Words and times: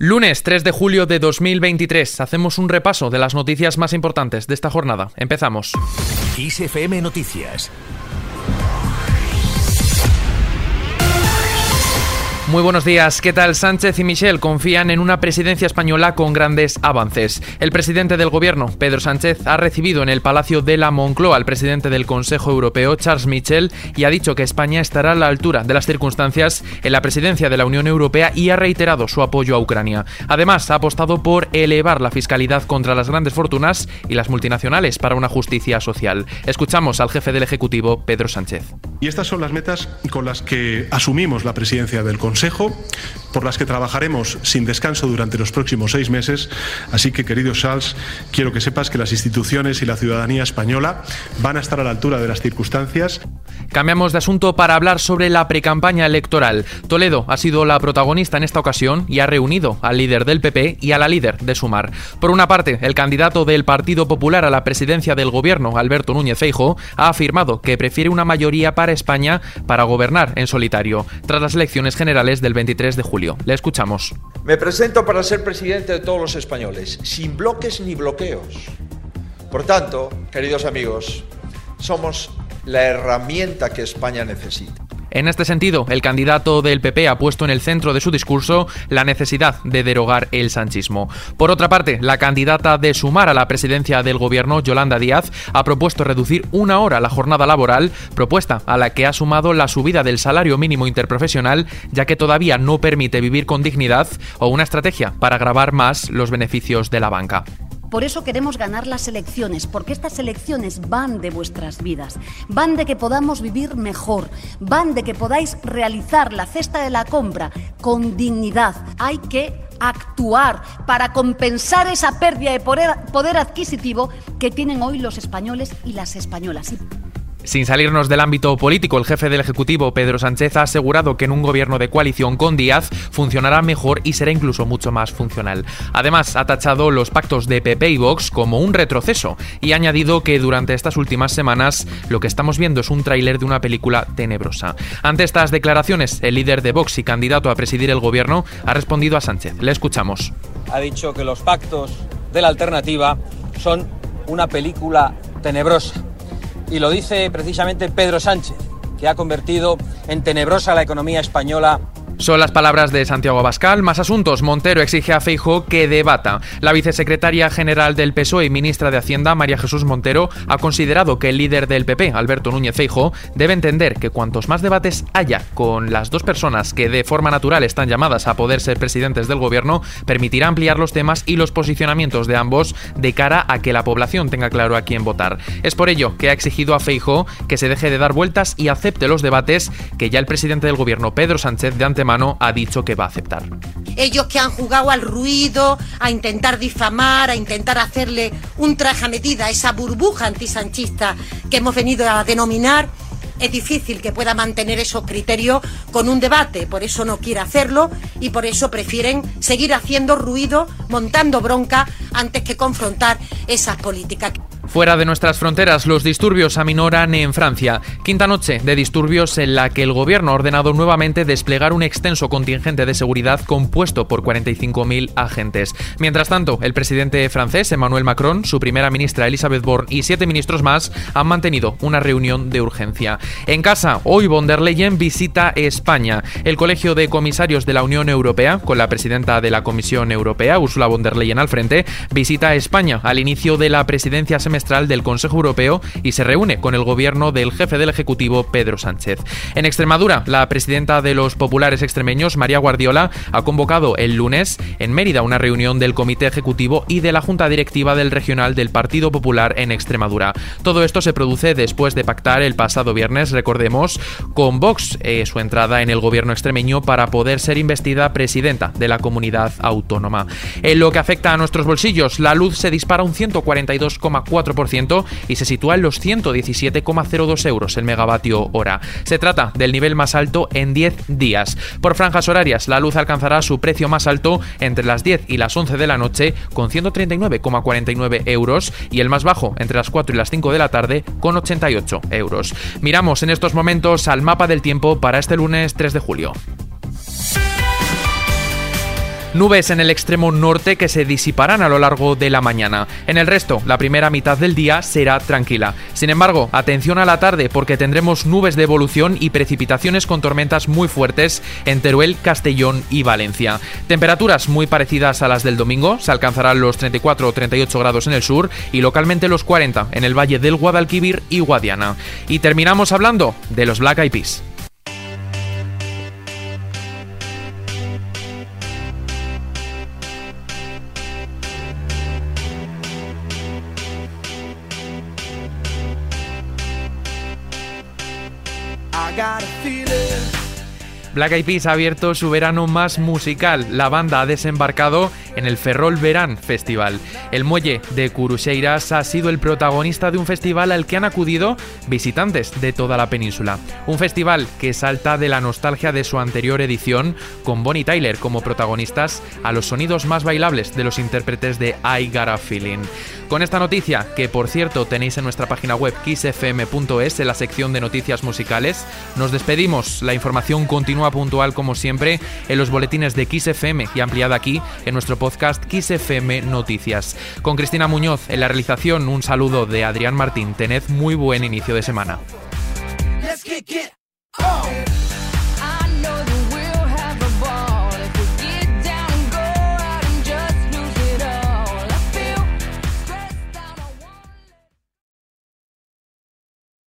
Lunes 0.00 0.44
3 0.44 0.62
de 0.62 0.70
julio 0.70 1.06
de 1.06 1.18
2023. 1.18 2.20
Hacemos 2.20 2.58
un 2.58 2.68
repaso 2.68 3.10
de 3.10 3.18
las 3.18 3.34
noticias 3.34 3.78
más 3.78 3.92
importantes 3.92 4.46
de 4.46 4.54
esta 4.54 4.70
jornada. 4.70 5.10
Empezamos. 5.16 5.72
ISFM 6.36 7.02
Noticias 7.02 7.68
Muy 12.50 12.62
buenos 12.62 12.86
días. 12.86 13.20
¿Qué 13.20 13.34
tal? 13.34 13.54
Sánchez 13.54 13.98
y 13.98 14.04
Michel 14.04 14.40
confían 14.40 14.90
en 14.90 15.00
una 15.00 15.20
presidencia 15.20 15.66
española 15.66 16.14
con 16.14 16.32
grandes 16.32 16.78
avances. 16.80 17.42
El 17.60 17.70
presidente 17.70 18.16
del 18.16 18.30
gobierno, 18.30 18.70
Pedro 18.78 19.00
Sánchez, 19.00 19.46
ha 19.46 19.58
recibido 19.58 20.02
en 20.02 20.08
el 20.08 20.22
Palacio 20.22 20.62
de 20.62 20.78
la 20.78 20.90
Moncloa 20.90 21.36
al 21.36 21.44
presidente 21.44 21.90
del 21.90 22.06
Consejo 22.06 22.50
Europeo, 22.50 22.96
Charles 22.96 23.26
Michel, 23.26 23.70
y 23.96 24.04
ha 24.04 24.10
dicho 24.10 24.34
que 24.34 24.44
España 24.44 24.80
estará 24.80 25.12
a 25.12 25.14
la 25.14 25.26
altura 25.26 25.62
de 25.62 25.74
las 25.74 25.84
circunstancias 25.84 26.64
en 26.82 26.92
la 26.92 27.02
presidencia 27.02 27.50
de 27.50 27.58
la 27.58 27.66
Unión 27.66 27.86
Europea 27.86 28.32
y 28.34 28.48
ha 28.48 28.56
reiterado 28.56 29.08
su 29.08 29.20
apoyo 29.20 29.54
a 29.54 29.58
Ucrania. 29.58 30.06
Además, 30.26 30.70
ha 30.70 30.76
apostado 30.76 31.22
por 31.22 31.48
elevar 31.52 32.00
la 32.00 32.10
fiscalidad 32.10 32.62
contra 32.62 32.94
las 32.94 33.10
grandes 33.10 33.34
fortunas 33.34 33.90
y 34.08 34.14
las 34.14 34.30
multinacionales 34.30 34.98
para 34.98 35.16
una 35.16 35.28
justicia 35.28 35.82
social. 35.82 36.24
Escuchamos 36.46 37.00
al 37.00 37.10
jefe 37.10 37.30
del 37.30 37.42
Ejecutivo, 37.42 38.06
Pedro 38.06 38.26
Sánchez. 38.26 38.64
Y 39.00 39.06
estas 39.08 39.26
son 39.28 39.40
las 39.40 39.52
metas 39.52 39.88
con 40.10 40.24
las 40.24 40.42
que 40.42 40.88
asumimos 40.90 41.44
la 41.44 41.54
presidencia 41.54 42.02
del 42.02 42.18
Consejo 42.18 42.76
por 43.32 43.44
las 43.44 43.58
que 43.58 43.66
trabajaremos 43.66 44.38
sin 44.42 44.64
descanso 44.64 45.06
durante 45.06 45.38
los 45.38 45.52
próximos 45.52 45.92
seis 45.92 46.10
meses. 46.10 46.48
Así 46.92 47.12
que, 47.12 47.24
querido 47.24 47.52
Charles, 47.52 47.96
quiero 48.32 48.52
que 48.52 48.60
sepas 48.60 48.90
que 48.90 48.98
las 48.98 49.12
instituciones 49.12 49.82
y 49.82 49.86
la 49.86 49.96
ciudadanía 49.96 50.42
española 50.42 51.02
van 51.40 51.56
a 51.56 51.60
estar 51.60 51.80
a 51.80 51.84
la 51.84 51.90
altura 51.90 52.18
de 52.18 52.28
las 52.28 52.40
circunstancias. 52.40 53.20
Cambiamos 53.70 54.12
de 54.12 54.18
asunto 54.18 54.56
para 54.56 54.74
hablar 54.74 54.98
sobre 54.98 55.28
la 55.28 55.46
precampaña 55.46 56.06
electoral. 56.06 56.64
Toledo 56.88 57.24
ha 57.28 57.36
sido 57.36 57.64
la 57.64 57.78
protagonista 57.78 58.36
en 58.36 58.44
esta 58.44 58.60
ocasión 58.60 59.04
y 59.08 59.20
ha 59.20 59.26
reunido 59.26 59.78
al 59.82 59.98
líder 59.98 60.24
del 60.24 60.40
PP 60.40 60.78
y 60.80 60.92
a 60.92 60.98
la 60.98 61.08
líder 61.08 61.38
de 61.38 61.54
Sumar. 61.54 61.92
Por 62.20 62.30
una 62.30 62.48
parte, 62.48 62.78
el 62.80 62.94
candidato 62.94 63.44
del 63.44 63.64
Partido 63.64 64.08
Popular 64.08 64.44
a 64.44 64.50
la 64.50 64.64
presidencia 64.64 65.14
del 65.14 65.30
gobierno, 65.30 65.76
Alberto 65.76 66.14
Núñez 66.14 66.38
Feijo, 66.38 66.78
ha 66.96 67.08
afirmado 67.08 67.60
que 67.60 67.76
prefiere 67.76 68.08
una 68.08 68.24
mayoría 68.24 68.74
para 68.74 68.87
España 68.92 69.40
para 69.66 69.84
gobernar 69.84 70.32
en 70.36 70.46
solitario, 70.46 71.06
tras 71.26 71.42
las 71.42 71.54
elecciones 71.54 71.96
generales 71.96 72.40
del 72.40 72.54
23 72.54 72.96
de 72.96 73.02
julio. 73.02 73.36
Le 73.44 73.54
escuchamos. 73.54 74.14
Me 74.44 74.56
presento 74.56 75.04
para 75.04 75.22
ser 75.22 75.44
presidente 75.44 75.92
de 75.92 76.00
todos 76.00 76.20
los 76.20 76.34
españoles, 76.36 76.98
sin 77.02 77.36
bloques 77.36 77.80
ni 77.80 77.94
bloqueos. 77.94 78.66
Por 79.50 79.64
tanto, 79.64 80.10
queridos 80.30 80.64
amigos, 80.64 81.24
somos 81.78 82.30
la 82.64 82.82
herramienta 82.82 83.70
que 83.70 83.82
España 83.82 84.24
necesita. 84.24 84.87
En 85.10 85.28
este 85.28 85.44
sentido, 85.44 85.86
el 85.88 86.02
candidato 86.02 86.62
del 86.62 86.80
PP 86.80 87.08
ha 87.08 87.18
puesto 87.18 87.44
en 87.44 87.50
el 87.50 87.60
centro 87.60 87.92
de 87.92 88.00
su 88.00 88.10
discurso 88.10 88.68
la 88.88 89.04
necesidad 89.04 89.62
de 89.64 89.82
derogar 89.82 90.28
el 90.32 90.50
sanchismo. 90.50 91.08
Por 91.36 91.50
otra 91.50 91.68
parte, 91.68 91.98
la 92.00 92.18
candidata 92.18 92.78
de 92.78 92.94
Sumar 92.94 93.28
a 93.28 93.34
la 93.34 93.48
presidencia 93.48 94.02
del 94.02 94.18
gobierno, 94.18 94.60
Yolanda 94.60 94.98
Díaz, 94.98 95.32
ha 95.52 95.64
propuesto 95.64 96.04
reducir 96.04 96.46
una 96.52 96.80
hora 96.80 97.00
la 97.00 97.08
jornada 97.08 97.46
laboral, 97.46 97.90
propuesta 98.14 98.62
a 98.66 98.76
la 98.76 98.90
que 98.90 99.06
ha 99.06 99.12
sumado 99.12 99.52
la 99.52 99.68
subida 99.68 100.02
del 100.02 100.18
salario 100.18 100.58
mínimo 100.58 100.86
interprofesional, 100.86 101.66
ya 101.92 102.04
que 102.04 102.16
todavía 102.16 102.58
no 102.58 102.78
permite 102.78 103.20
vivir 103.20 103.46
con 103.46 103.62
dignidad, 103.62 104.08
o 104.38 104.48
una 104.48 104.62
estrategia 104.62 105.14
para 105.18 105.36
agravar 105.36 105.72
más 105.72 106.10
los 106.10 106.30
beneficios 106.30 106.90
de 106.90 107.00
la 107.00 107.08
banca. 107.08 107.44
Por 107.90 108.04
eso 108.04 108.22
queremos 108.22 108.58
ganar 108.58 108.86
las 108.86 109.08
elecciones, 109.08 109.66
porque 109.66 109.92
estas 109.92 110.18
elecciones 110.18 110.88
van 110.88 111.20
de 111.20 111.30
vuestras 111.30 111.82
vidas, 111.82 112.18
van 112.48 112.76
de 112.76 112.84
que 112.84 112.96
podamos 112.96 113.40
vivir 113.40 113.76
mejor, 113.76 114.28
van 114.60 114.94
de 114.94 115.02
que 115.02 115.14
podáis 115.14 115.56
realizar 115.62 116.32
la 116.32 116.46
cesta 116.46 116.82
de 116.82 116.90
la 116.90 117.04
compra 117.04 117.50
con 117.80 118.16
dignidad. 118.16 118.74
Hay 118.98 119.18
que 119.18 119.68
actuar 119.80 120.62
para 120.86 121.12
compensar 121.12 121.86
esa 121.86 122.18
pérdida 122.18 122.52
de 122.52 122.60
poder, 122.60 123.36
adquisitivo 123.36 124.10
que 124.38 124.50
tienen 124.50 124.82
hoy 124.82 124.98
los 124.98 125.18
españoles 125.18 125.70
y 125.84 125.92
las 125.92 126.16
españolas. 126.16 126.74
Sin 127.48 127.64
salirnos 127.64 128.10
del 128.10 128.20
ámbito 128.20 128.54
político, 128.58 128.98
el 128.98 129.06
jefe 129.06 129.30
del 129.30 129.40
Ejecutivo, 129.40 129.94
Pedro 129.94 130.18
Sánchez, 130.18 130.54
ha 130.58 130.64
asegurado 130.64 131.16
que 131.16 131.24
en 131.24 131.32
un 131.32 131.40
gobierno 131.40 131.78
de 131.78 131.88
coalición 131.88 132.36
con 132.36 132.58
Díaz 132.58 132.90
funcionará 133.10 133.62
mejor 133.62 134.02
y 134.04 134.12
será 134.12 134.30
incluso 134.30 134.66
mucho 134.66 134.92
más 134.92 135.12
funcional. 135.12 135.64
Además, 135.94 136.36
ha 136.36 136.44
tachado 136.44 136.90
los 136.90 137.08
pactos 137.08 137.46
de 137.46 137.62
PP 137.62 137.88
y 137.88 137.96
Vox 137.96 138.30
como 138.30 138.60
un 138.60 138.74
retroceso 138.74 139.38
y 139.62 139.72
ha 139.72 139.76
añadido 139.76 140.22
que 140.22 140.38
durante 140.38 140.74
estas 140.74 140.98
últimas 140.98 141.32
semanas 141.32 141.88
lo 142.10 142.20
que 142.20 142.26
estamos 142.26 142.58
viendo 142.58 142.82
es 142.82 142.90
un 142.90 143.02
tráiler 143.02 143.38
de 143.38 143.46
una 143.46 143.62
película 143.62 144.06
tenebrosa. 144.14 144.76
Ante 145.02 145.24
estas 145.24 145.50
declaraciones, 145.50 146.18
el 146.22 146.34
líder 146.34 146.60
de 146.60 146.72
Vox 146.72 146.98
y 146.98 147.02
candidato 147.02 147.48
a 147.48 147.54
presidir 147.54 147.88
el 147.88 147.98
gobierno 147.98 148.44
ha 148.66 148.74
respondido 148.74 149.16
a 149.16 149.22
Sánchez. 149.22 149.54
Le 149.62 149.72
escuchamos. 149.72 150.34
Ha 150.70 150.80
dicho 150.80 151.14
que 151.14 151.24
los 151.24 151.40
pactos 151.40 151.96
de 152.30 152.42
la 152.42 152.48
alternativa 152.48 153.16
son 153.58 153.88
una 154.26 154.48
película 154.48 155.14
tenebrosa 155.40 156.04
y 156.70 156.78
lo 156.78 156.90
dice 156.90 157.30
precisamente 157.30 157.88
Pedro 157.88 158.20
Sánchez, 158.20 158.56
que 158.98 159.08
ha 159.08 159.14
convertido 159.14 159.78
en 160.08 160.22
tenebrosa 160.22 160.74
la 160.74 160.82
economía 160.82 161.20
española 161.20 161.80
son 162.18 162.40
las 162.40 162.50
palabras 162.50 162.90
de 162.90 163.04
Santiago 163.04 163.38
Abascal. 163.38 163.82
Más 163.82 164.00
asuntos. 164.00 164.42
Montero 164.42 164.82
exige 164.82 165.12
a 165.12 165.20
Feijo 165.20 165.64
que 165.66 165.86
debata. 165.86 166.40
La 166.60 166.72
vicesecretaria 166.72 167.48
general 167.48 167.94
del 167.94 168.12
PSOE 168.12 168.46
y 168.46 168.50
ministra 168.50 168.90
de 168.90 168.96
Hacienda, 168.96 169.36
María 169.36 169.56
Jesús 169.56 169.84
Montero, 169.84 170.28
ha 170.48 170.58
considerado 170.58 171.18
que 171.20 171.28
el 171.28 171.38
líder 171.38 171.68
del 171.68 171.84
PP, 171.84 172.12
Alberto 172.12 172.50
Núñez 172.50 172.74
Feijo, 172.74 173.12
debe 173.36 173.52
entender 173.52 173.94
que 173.94 174.10
cuantos 174.10 174.48
más 174.48 174.62
debates 174.62 175.04
haya 175.12 175.44
con 175.54 175.92
las 175.92 176.10
dos 176.10 176.24
personas 176.24 176.74
que 176.74 176.88
de 176.88 177.04
forma 177.04 177.30
natural 177.30 177.62
están 177.62 177.88
llamadas 177.88 178.26
a 178.26 178.34
poder 178.34 178.60
ser 178.60 178.78
presidentes 178.78 179.28
del 179.28 179.38
gobierno, 179.38 179.82
permitirá 180.04 180.48
ampliar 180.48 180.78
los 180.78 180.92
temas 180.92 181.22
y 181.24 181.36
los 181.36 181.52
posicionamientos 181.52 182.26
de 182.26 182.36
ambos 182.36 182.74
de 182.96 183.12
cara 183.12 183.44
a 183.48 183.60
que 183.60 183.72
la 183.72 183.84
población 183.84 184.28
tenga 184.28 184.50
claro 184.50 184.76
a 184.76 184.82
quién 184.82 185.04
votar. 185.04 185.38
Es 185.62 185.76
por 185.76 185.88
ello 185.88 186.16
que 186.18 186.30
ha 186.30 186.32
exigido 186.32 186.74
a 186.74 186.80
Feijo 186.80 187.26
que 187.46 187.56
se 187.56 187.68
deje 187.68 187.90
de 187.90 187.98
dar 187.98 188.12
vueltas 188.12 188.54
y 188.56 188.68
acepte 188.68 189.06
los 189.06 189.22
debates 189.22 189.70
que 189.98 190.10
ya 190.10 190.18
el 190.18 190.26
presidente 190.26 190.66
del 190.66 190.76
gobierno, 190.76 191.14
Pedro 191.14 191.38
Sánchez, 191.38 191.78
de 191.78 191.84
antemano 191.84 192.07
ha 192.40 192.52
dicho 192.52 192.84
que 192.84 192.94
va 192.94 193.04
a 193.04 193.08
aceptar. 193.08 193.42
Ellos 193.96 194.26
que 194.26 194.38
han 194.38 194.50
jugado 194.50 194.90
al 194.90 195.02
ruido, 195.02 195.78
a 196.00 196.10
intentar 196.10 196.58
difamar, 196.58 197.30
a 197.30 197.36
intentar 197.36 197.78
hacerle 197.78 198.32
un 198.56 198.76
traje 198.76 199.04
a 199.04 199.08
medida 199.08 199.46
a 199.46 199.50
esa 199.50 199.72
burbuja 199.72 200.26
antisanchista 200.26 201.16
que 201.50 201.58
hemos 201.58 201.74
venido 201.74 202.08
a 202.08 202.24
denominar, 202.24 202.88
es 203.40 203.52
difícil 203.52 204.00
que 204.00 204.12
pueda 204.12 204.34
mantener 204.34 204.78
esos 204.78 205.04
criterios 205.04 205.62
con 205.92 206.08
un 206.08 206.18
debate, 206.18 206.66
por 206.66 206.82
eso 206.82 207.04
no 207.04 207.18
quiere 207.18 207.40
hacerlo 207.40 207.90
y 208.20 208.30
por 208.30 208.46
eso 208.46 208.70
prefieren 208.70 209.22
seguir 209.40 209.74
haciendo 209.74 210.16
ruido, 210.16 210.66
montando 210.88 211.40
bronca, 211.40 211.86
antes 212.12 212.42
que 212.42 212.56
confrontar 212.56 213.18
esas 213.46 213.76
políticas. 213.76 214.32
Fuera 214.68 214.98
de 214.98 215.06
nuestras 215.06 215.38
fronteras, 215.38 215.86
los 215.86 216.04
disturbios 216.04 216.58
aminoran 216.58 217.14
en 217.14 217.32
Francia. 217.32 217.80
Quinta 218.04 218.26
noche 218.26 218.60
de 218.62 218.76
disturbios 218.76 219.38
en 219.38 219.54
la 219.54 219.70
que 219.70 219.82
el 219.82 219.94
gobierno 219.94 220.30
ha 220.30 220.34
ordenado 220.34 220.74
nuevamente 220.74 221.24
desplegar 221.24 221.72
un 221.72 221.82
extenso 221.82 222.28
contingente 222.28 222.84
de 222.84 222.92
seguridad 222.92 223.40
compuesto 223.40 224.06
por 224.08 224.22
45.000 224.22 225.12
agentes. 225.16 225.74
Mientras 225.98 226.28
tanto, 226.28 226.58
el 226.60 226.74
presidente 226.74 227.26
francés 227.30 227.72
Emmanuel 227.72 228.04
Macron, 228.04 228.44
su 228.44 228.60
primera 228.60 228.90
ministra 228.90 229.26
Elisabeth 229.26 229.62
Borne 229.62 229.88
y 229.88 230.02
siete 230.02 230.26
ministros 230.26 230.62
más 230.62 230.92
han 231.14 231.26
mantenido 231.26 231.78
una 231.80 231.98
reunión 231.98 232.50
de 232.50 232.60
urgencia. 232.60 233.18
En 233.46 233.62
casa, 233.62 234.02
hoy 234.04 234.26
von 234.26 234.46
der 234.46 234.60
Leyen 234.60 234.98
visita 234.98 235.50
España. 235.56 236.22
El 236.44 236.58
Colegio 236.58 236.94
de 236.94 237.08
Comisarios 237.08 237.64
de 237.64 237.72
la 237.72 237.82
Unión 237.82 238.10
Europea, 238.10 238.58
con 238.58 238.76
la 238.76 238.90
presidenta 238.90 239.40
de 239.40 239.50
la 239.50 239.64
Comisión 239.64 240.12
Europea, 240.12 240.58
Ursula 240.58 240.86
von 240.88 241.02
der 241.02 241.16
Leyen 241.16 241.38
al 241.38 241.48
frente, 241.48 241.86
visita 242.12 242.54
España 242.54 243.00
al 243.02 243.18
inicio 243.18 243.56
de 243.56 243.70
la 243.70 243.86
presidencia 243.86 244.38
semestral 244.38 244.57
del 244.58 245.02
Consejo 245.02 245.36
Europeo 245.36 245.80
y 246.02 246.12
se 246.12 246.24
reúne 246.24 246.60
con 246.60 246.74
el 246.74 246.82
gobierno 246.82 247.32
del 247.32 247.52
jefe 247.52 247.78
del 247.78 247.88
Ejecutivo, 247.88 248.42
Pedro 248.44 248.76
Sánchez. 248.76 249.20
En 249.54 249.66
Extremadura, 249.66 250.24
la 250.26 250.48
presidenta 250.48 251.00
de 251.00 251.14
los 251.14 251.36
populares 251.36 251.80
extremeños, 251.80 252.36
María 252.36 252.58
Guardiola, 252.58 253.10
ha 253.32 253.42
convocado 253.42 253.96
el 253.96 254.16
lunes 254.16 254.58
en 254.78 254.92
Mérida 254.92 255.22
una 255.22 255.38
reunión 255.38 255.78
del 255.78 255.94
Comité 255.94 256.26
Ejecutivo 256.26 256.84
y 256.88 257.00
de 257.00 257.12
la 257.12 257.20
Junta 257.20 257.48
Directiva 257.48 257.94
del 257.94 258.10
Regional 258.10 258.54
del 258.54 258.70
Partido 258.70 259.12
Popular 259.12 259.54
en 259.56 259.70
Extremadura. 259.70 260.32
Todo 260.62 260.82
esto 260.82 261.00
se 261.00 261.12
produce 261.12 261.54
después 261.54 261.94
de 261.94 262.04
pactar 262.04 262.42
el 262.42 262.54
pasado 262.54 262.94
viernes, 262.94 263.30
recordemos, 263.30 264.00
con 264.34 264.60
Vox 264.60 264.98
eh, 265.00 265.24
su 265.24 265.38
entrada 265.38 265.82
en 265.82 265.90
el 265.90 266.00
gobierno 266.00 266.32
extremeño 266.32 266.82
para 266.82 267.06
poder 267.06 267.40
ser 267.40 267.58
investida 267.58 268.12
presidenta 268.12 268.72
de 268.76 268.88
la 268.88 268.98
comunidad 268.98 269.52
autónoma. 269.60 270.26
En 270.62 270.78
lo 270.78 270.90
que 270.90 270.98
afecta 270.98 271.32
a 271.32 271.36
nuestros 271.36 271.64
bolsillos, 271.64 272.18
la 272.20 272.34
luz 272.34 272.58
se 272.58 272.70
dispara 272.70 273.02
un 273.02 273.14
142,4 273.14 274.47
y 275.28 275.36
se 275.36 275.44
sitúa 275.44 275.74
en 275.74 275.82
los 275.82 276.04
117,02 276.04 277.46
euros 277.46 277.76
el 277.76 277.84
megavatio 277.84 278.50
hora. 278.52 278.80
Se 279.04 279.18
trata 279.18 279.52
del 279.54 279.72
nivel 279.72 279.94
más 279.94 280.14
alto 280.14 280.48
en 280.52 280.74
10 280.74 280.94
días. 281.08 281.56
Por 281.80 281.94
franjas 281.94 282.28
horarias, 282.28 282.68
la 282.68 282.80
luz 282.80 282.96
alcanzará 282.96 283.42
su 283.42 283.60
precio 283.60 283.88
más 283.88 284.06
alto 284.06 284.40
entre 284.60 284.84
las 284.84 285.04
10 285.04 285.24
y 285.28 285.36
las 285.36 285.56
11 285.56 285.76
de 285.76 285.86
la 285.86 285.98
noche 285.98 286.34
con 286.52 286.70
139,49 286.70 288.22
euros 288.26 288.72
y 288.90 289.00
el 289.00 289.08
más 289.08 289.24
bajo 289.24 289.54
entre 289.58 289.76
las 289.76 289.90
4 289.90 290.14
y 290.14 290.18
las 290.18 290.30
5 290.30 290.52
de 290.52 290.58
la 290.58 290.68
tarde 290.68 291.04
con 291.20 291.36
88 291.36 292.00
euros. 292.10 292.54
Miramos 292.80 293.22
en 293.22 293.30
estos 293.30 293.54
momentos 293.54 294.08
al 294.08 294.22
mapa 294.22 294.46
del 294.46 294.62
tiempo 294.62 295.00
para 295.00 295.18
este 295.18 295.36
lunes 295.36 295.74
3 295.74 295.92
de 295.92 296.00
julio. 296.00 296.32
Nubes 299.38 299.70
en 299.70 299.78
el 299.78 299.88
extremo 299.88 300.32
norte 300.32 300.74
que 300.74 300.88
se 300.88 301.04
disiparán 301.04 301.62
a 301.62 301.68
lo 301.68 301.78
largo 301.78 302.16
de 302.16 302.28
la 302.28 302.40
mañana. 302.40 302.88
En 303.06 303.18
el 303.18 303.28
resto, 303.28 303.62
la 303.66 303.78
primera 303.78 304.10
mitad 304.10 304.36
del 304.36 304.56
día 304.56 304.82
será 304.82 305.20
tranquila. 305.20 305.74
Sin 305.94 306.10
embargo, 306.10 306.48
atención 306.50 306.98
a 306.98 307.04
la 307.04 307.20
tarde 307.20 307.48
porque 307.48 307.76
tendremos 307.76 308.26
nubes 308.26 308.56
de 308.56 308.64
evolución 308.64 309.16
y 309.20 309.30
precipitaciones 309.30 310.08
con 310.08 310.20
tormentas 310.20 310.66
muy 310.66 310.88
fuertes 310.88 311.40
en 311.66 311.80
Teruel, 311.80 312.16
Castellón 312.20 312.82
y 312.90 313.04
Valencia. 313.04 313.60
Temperaturas 313.86 314.48
muy 314.48 314.66
parecidas 314.66 315.22
a 315.22 315.28
las 315.28 315.44
del 315.44 315.56
domingo, 315.56 316.00
se 316.00 316.10
alcanzarán 316.10 316.60
los 316.60 316.76
34 316.76 317.28
o 317.28 317.32
38 317.32 317.78
grados 317.78 318.08
en 318.08 318.14
el 318.14 318.24
sur 318.24 318.50
y 318.72 318.80
localmente 318.80 319.28
los 319.28 319.44
40 319.44 319.86
en 319.92 320.02
el 320.02 320.18
valle 320.18 320.40
del 320.40 320.56
Guadalquivir 320.56 321.22
y 321.30 321.38
Guadiana. 321.38 321.94
Y 322.26 322.40
terminamos 322.40 322.90
hablando 322.90 323.36
de 323.50 323.66
los 323.66 323.78
Black 323.78 323.98
Eyed. 323.98 324.47
got 339.18 339.42
a 339.42 339.46
feeling. 339.64 340.07
Black 341.18 341.32
Eyed 341.32 341.44
Peas 341.44 341.66
ha 341.66 341.72
abierto 341.72 342.14
su 342.14 342.30
verano 342.30 342.68
más 342.68 343.00
musical. 343.00 343.66
La 343.72 343.88
banda 343.88 344.20
ha 344.20 344.26
desembarcado 344.26 345.10
en 345.34 345.46
el 345.46 345.56
Ferrol 345.56 345.96
Verán 345.96 346.38
Festival. 346.38 347.00
El 347.32 347.42
muelle 347.42 347.80
de 347.96 348.10
Curucheiras 348.10 348.92
ha 348.92 349.02
sido 349.02 349.28
el 349.28 349.40
protagonista 349.40 350.12
de 350.12 350.18
un 350.18 350.26
festival 350.26 350.70
al 350.70 350.86
que 350.86 350.96
han 350.96 351.02
acudido 351.02 351.56
visitantes 351.88 352.60
de 352.60 352.72
toda 352.72 352.96
la 352.96 353.10
península. 353.10 353.58
Un 353.88 353.98
festival 353.98 354.46
que 354.60 354.72
salta 354.72 355.18
de 355.18 355.28
la 355.28 355.40
nostalgia 355.40 355.90
de 355.90 356.04
su 356.04 356.20
anterior 356.20 356.60
edición, 356.60 357.16
con 357.42 357.64
Bonnie 357.64 357.82
Tyler 357.82 358.18
como 358.18 358.40
protagonistas, 358.40 359.20
a 359.42 359.50
los 359.50 359.66
sonidos 359.66 360.06
más 360.06 360.22
bailables 360.22 360.76
de 360.76 360.84
los 360.84 361.00
intérpretes 361.00 361.58
de 361.58 361.74
I 361.82 362.10
Got 362.12 362.28
a 362.28 362.38
Feeling. 362.38 362.84
Con 363.28 363.42
esta 363.42 363.58
noticia, 363.58 364.06
que 364.16 364.28
por 364.28 364.48
cierto 364.48 364.86
tenéis 364.86 365.18
en 365.18 365.24
nuestra 365.24 365.46
página 365.46 365.74
web 365.74 365.92
kissfm.es 366.02 367.20
en 367.20 367.26
la 367.26 367.34
sección 367.34 367.74
de 367.74 367.80
noticias 367.82 368.22
musicales, 368.22 368.86
nos 369.16 369.32
despedimos. 369.32 370.00
La 370.00 370.14
información 370.14 370.64
continúa 370.66 371.07
puntual 371.10 371.54
como 371.54 371.74
siempre 371.74 372.20
en 372.48 372.58
los 372.58 372.70
boletines 372.70 373.14
de 373.14 373.26
XFM 373.26 373.88
y 373.94 374.00
ampliada 374.00 374.34
aquí 374.34 374.60
en 374.84 374.94
nuestro 374.94 375.16
podcast 375.16 375.28
podcast 375.28 375.90
FM 375.90 376.42
Noticias. 376.42 377.16
Con 377.42 377.56
Cristina 377.56 377.86
Muñoz 377.86 378.30
en 378.30 378.40
la 378.40 378.48
realización, 378.48 379.08
un 379.08 379.22
saludo 379.22 379.66
de 379.66 379.84
Adrián 379.84 380.14
Martín. 380.14 380.54
Tened 380.54 380.82
muy 380.88 381.14
buen 381.14 381.44
inicio 381.44 381.74
de 381.74 381.82
semana. 381.82 382.18